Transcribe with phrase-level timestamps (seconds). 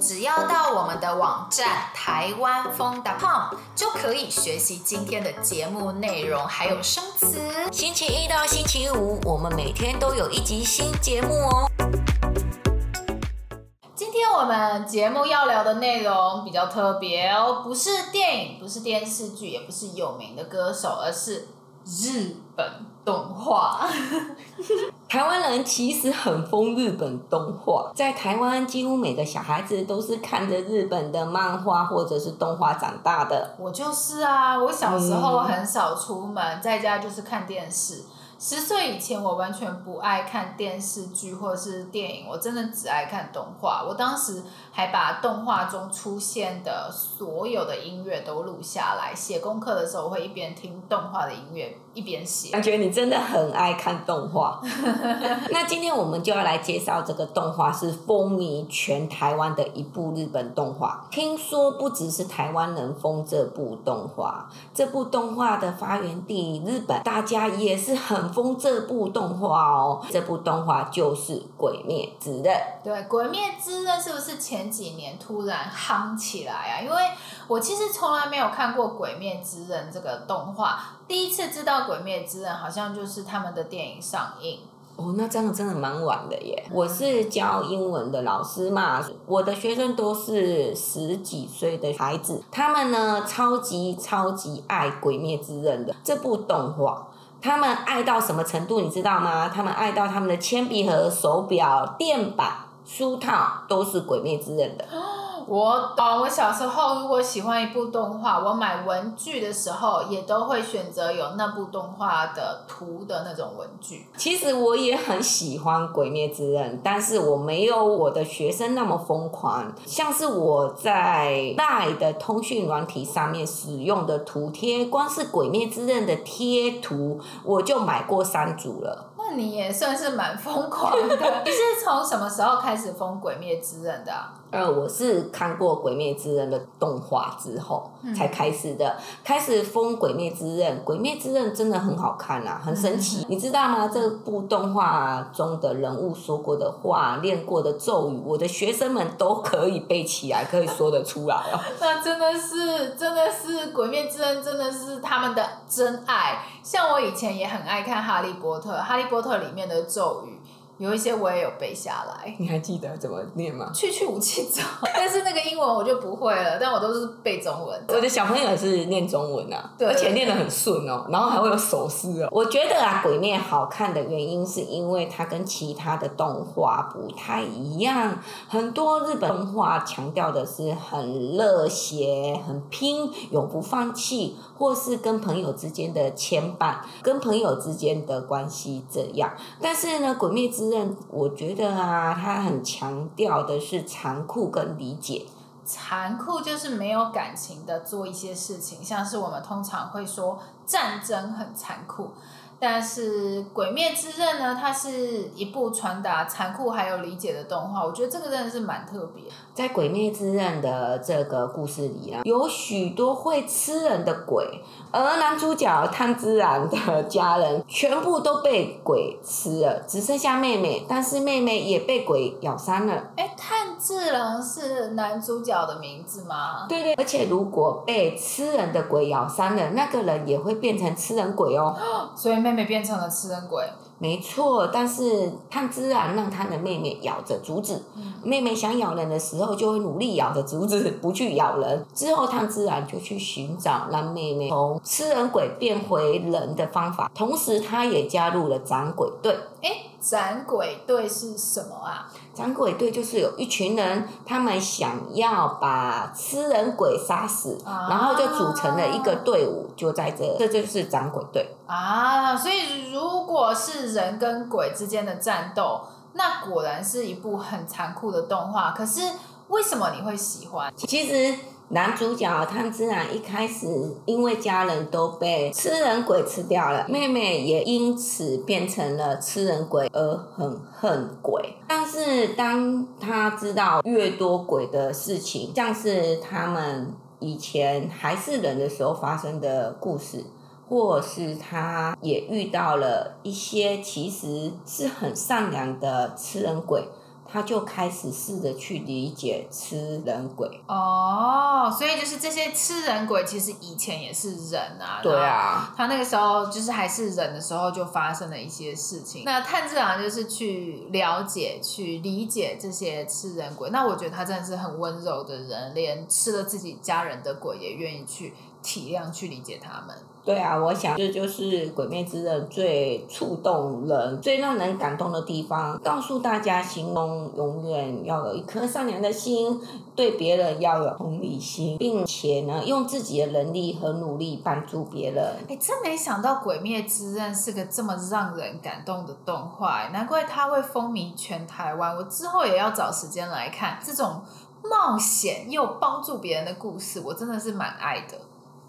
[0.00, 7.38] 只要到我们的网站台湾风 .com 就可以学习今天的节目内容，还有生词。
[7.70, 11.70] 星期一到星期五，我们每天都有一集新节目哦。
[13.94, 21.48] 今天我们节目要聊的内容比较特别哦，不是电影，不是电视剧，也不是有名的歌手，而是
[21.84, 23.86] 日本动画。
[25.10, 33.56] 台湾人其实很疯日本动画，在台湾几乎每个小孩子都是看着日本的漫画或者是动画长大的。
[33.58, 38.04] 我就是啊，我小时候很少出门，在家就是看电视。
[38.42, 43.84] 十岁以前，我完全不爱看电视剧或者是电影，我真的只爱看动画。
[43.86, 52.50] 我当时还把动画中出现的所有的音乐都录下来，写功课的时候我会一边听动画的音乐一边写。
[52.50, 54.62] 感觉你真的很爱看动画。
[55.52, 61.06] 那今天我们就要来介绍这个动画，是风靡全台湾的一部日本动画。
[61.10, 68.29] 听说不只是台湾人疯这部动画，这部动画的发源地日本，大家也是很。
[68.32, 72.44] 封这部动画哦，这部动画就是《鬼灭之刃》。
[72.84, 76.80] 对，《鬼灭之刃》是不是前几年突然夯起来啊？
[76.82, 76.96] 因为
[77.46, 84.60] 我其实从来没有看过《鬼灭之刃》这个动画，第一次知道《鬼灭之刃》好像就是他们的电影上映。
[84.96, 86.62] 哦，那这样真的蛮晚的耶。
[86.70, 97.06] 我是教英文的老师嘛，我的学生都是十几岁的孩子，他们呢超级超级爱《鬼灭之刃》的这部动画。
[97.42, 99.48] 他们爱到什么程度，你知道吗？
[99.48, 102.52] 他们爱到他们的铅笔盒、手表、电板、
[102.84, 104.84] 书套都是《鬼灭之刃》的。
[105.50, 114.06] 我懂，我小时候如果喜欢一部动画，我买文具的时候也都会选择有那部动画的图的那种文具。
[114.16, 119.74] 其实我也很喜欢《鬼灭之刃》，但是我没有我的学生那么疯狂。
[119.84, 129.06] 像是我在 LINE 的通讯软体上面使用的图贴，光是《鬼灭之刃》的贴图，我就买过三组了。
[129.18, 131.16] 那你也算是蛮疯狂的。
[131.44, 134.34] 你是从什么时候开始疯《鬼灭之刃》的啊？
[134.50, 140.78] 呃，我是看过《鬼灭之刃》的动画之后才开始的，嗯、开始封《鬼灭之刃》。
[140.84, 143.22] 《鬼灭之刃》真的很好看啊，很神奇。
[143.22, 143.86] 嗯、你知道吗？
[143.86, 151.60] 这部动画中的人物说过的话、练过的咒语，我的学生们都可以背起来，可以说得出来哦。
[151.80, 156.44] 那真的是，真的是《鬼灭之刃》，真的是他们的真爱。
[156.62, 160.39] 像我以前也很爱看《哈利波特》，《哈利波特》里面的咒语。
[160.80, 163.70] 有一些我也有背下来，你还记得怎么念吗？
[163.74, 164.62] 去去武器走，
[164.94, 167.80] 但是那个英文我就不会了，但我都是背中文。
[167.88, 172.28] 我的小朋友是念中文啊，对，而且念得很顺哦，然后还会有手势哦。
[172.32, 189.30] 我觉得啊，鬼灭好看的原因是因为它跟其他的动画不太一样，很多日本动画强调的是很热血、很拼、永不放弃，或是跟朋友之间的牵绊、跟朋友之间的关系这样。
[189.60, 195.22] 但是呢，鬼灭之刃我觉得啊，它很强调的是残酷跟理解。
[195.70, 202.10] 残酷就是没有感情的做一些事情，像是我们通常会说战争很残酷。
[202.62, 209.24] 但是《鬼灭之刃》呢，它是一部传达残酷还有理解的动画，我觉得这个真的是蛮特别。
[209.54, 222.92] 在《鬼灭之刃》的这个故事里啊，有许多会吃人的鬼，而男主角炭治郎的家人全部都被鬼吃了，只剩下妹妹，但是妹妹也被鬼咬伤了。
[223.16, 226.66] 哎，炭治郎是男主角的名字吗？
[226.68, 231.74] 对对，而且如果被吃人的鬼咬伤了，那个人也会变成吃人鬼哦。
[232.14, 233.64] 所以妹妹变成了吃人鬼。
[233.98, 241.84] 没错，但是炭治郎让他的妹妹咬着竹子，嗯、妹妹想咬人的时候就会努力咬着竹子，不去咬人。
[241.94, 249.38] 之后炭治郎就去寻找让妹妹从吃人鬼变回人的方法，同时他也加入了斩鬼队。
[249.60, 252.10] 诶，斩鬼队是什么啊？
[252.34, 261.54] 斩鬼队就是有一群人，他们想要把吃人鬼杀死，啊、然后就组成了一个队伍，就在这，这就是斩鬼队。
[261.66, 265.82] 啊，所以如果是人跟鬼之间的战斗，
[266.14, 268.70] 那果然是一部很残酷的动画。
[268.72, 269.02] 可是
[269.48, 270.72] 为什么你会喜欢？
[270.76, 271.38] 其实。
[271.72, 273.68] 男主角炭治郎一开始
[274.04, 281.54] 因为家人都被吃人鬼吃掉了，妹妹也因此变成了吃人鬼而很恨鬼。
[281.68, 290.24] 但是当他知道越多鬼的事情，像是他们以前还是人的时候发生的故事，
[290.68, 296.88] 或是他也遇到了一些其实是很善良的吃人鬼。
[297.32, 300.60] 他就开始试着去理解吃人鬼。
[300.66, 305.00] 哦，所以就是这些吃人鬼，其实以前也是人啊。
[305.02, 305.72] 对啊。
[305.76, 309.22] 他那个时候就是还是人的时候，就发生了一些事情。
[309.24, 313.70] 那炭治郎就是去了解、去理解这些吃人鬼。
[313.70, 319.96] 那我觉得他真的是很温柔的人，连吃了自己家人的鬼也愿意去体谅、去理解他们。
[320.24, 325.78] 对啊，我想这就是《鬼灭之刃》最触动人、最让人感动的地方。
[325.82, 329.60] 告诉大家，心中永远要有一颗善良的心，
[329.96, 335.36] 对别人要有同理心，并且呢，用自己的能力和努力帮助别人。
[335.48, 341.96] 哎，真没想到《鬼灭之刃》是个这么让人感动的动画，难怪它会风靡全台湾。
[341.96, 344.20] 我之后也要找时间来看这种
[344.62, 348.18] 冒险又帮助别人的故事，我真的是蛮爱的。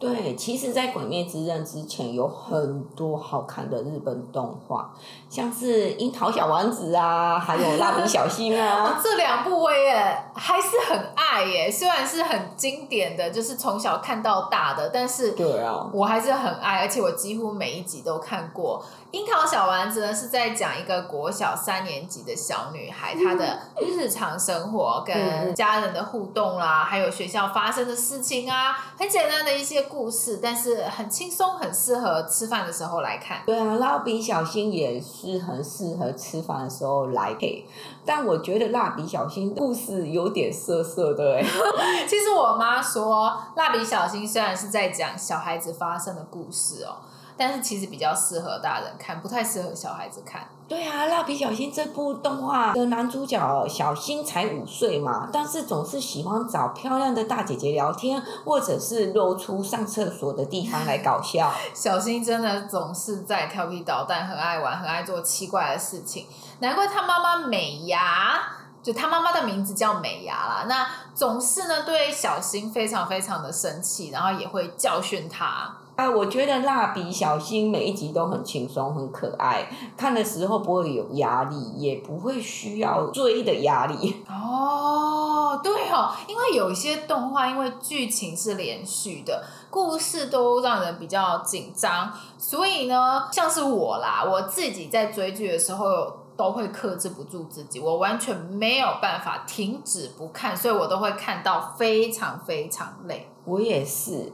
[0.00, 4.90] 对，其实，在《鬼灭之刃》之前，有很多好看的日本动画，
[5.28, 8.98] 像是《樱桃小丸子》啊，还有《蜡笔小新》啊。
[9.04, 9.94] 这两部我也
[10.34, 18.82] 还是很爱耶，虽然是很经典的，就是从小看到大的，但是对啊，我还是很爱，而且我几乎每一集都看过。
[19.12, 33.42] 《樱桃小丸子》呢，是在讲一个国小三年级的小女孩，她的日常生活跟家人的互动啦，还有学校发生的事情啊，很简单的一些故事，但是很轻松，很适合吃饭的时候来看。
[33.44, 37.66] 对啊，蜡笔小新也是很适合吃饭的时候来配，
[38.06, 41.42] 但我觉得蜡笔小新的故事有点涩涩的哎。
[42.08, 46.94] 其实我妈说，蜡笔小新虽然是在讲小孩子发生的故事哦。
[47.40, 50.46] 但是其实比较适合大人看，不太适合小孩子看。
[50.68, 61.50] 对啊，蜡笔小新这部动画的男主角小新才五岁嘛，但是总是喜欢找漂亮的大姐姐聊天，或者是露出上厕所的地方来搞笑。
[61.72, 66.26] 小新真的总是在调皮捣蛋，很爱玩，很爱做奇怪的事情。
[66.58, 68.38] 难怪他妈妈美牙，
[68.82, 70.66] 就他妈妈的名字叫美伢啦。
[70.68, 75.74] 那总是呢对小新非常非常的生气，然后也会教训他。
[76.00, 79.68] 啊，我觉得蜡笔小新每一集都很轻松、很可爱，
[79.98, 84.16] 看的时候不会有压力，也不会需要追的压力。
[84.26, 96.16] 哦，对哦，因为有一些动画，因为剧情是连续的，故事都让人比较紧张，所以呢，像是我啦，我自己在追剧的时候。
[96.40, 103.28] 都会克制不住自己，我完全没有办法停止不看，所以我都会看到非常非常累。
[103.44, 104.32] 我也是，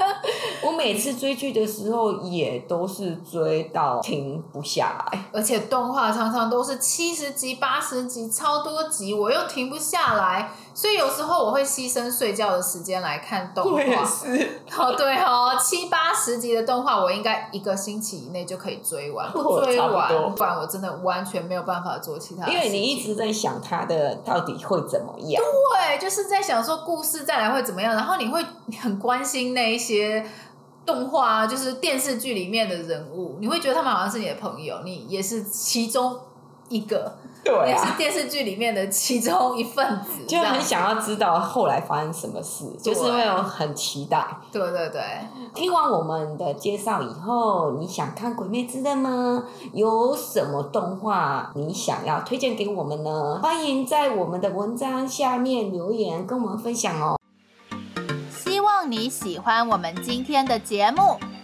[0.64, 10.52] 我每次追剧的时候也都是追到停不下来，而且动画常常都是七十集、八十集，超多集，我又停不下来。
[10.76, 13.70] 所以有时候我会牺牲睡觉的时间来看动画。
[13.70, 14.60] 我也是。
[14.76, 19.32] 哦，对哦，七八十集的动画，我应该一个星期以内就可以追完。
[19.32, 22.46] 不追完，不然我真的完全没有办法做其他。
[22.46, 25.42] 因为你一直在想它的到底会怎么样。
[25.72, 28.44] 对，就是在想说故事再来会怎么样，然后你会
[28.78, 30.26] 很关心那一些
[30.84, 36.20] 动画，就是电视剧里面的人物，你会觉得他们好像是你的朋友，你也是其中
[36.68, 37.16] 一个。
[37.44, 44.26] 对啊，也是电视剧里面的其中一份子，就很想要知道后来发生什么事，就是会有很期待。
[44.50, 45.00] 对对对，
[45.54, 49.44] 听完我们的介绍以后，你想看《鬼灭之刃》吗？
[49.72, 53.38] 有什么动画你想要推荐给我们呢？
[53.40, 57.16] 欢迎在我们的文章下面留言跟我们分享哦。
[58.28, 61.16] 希望你喜欢我们今天的节目。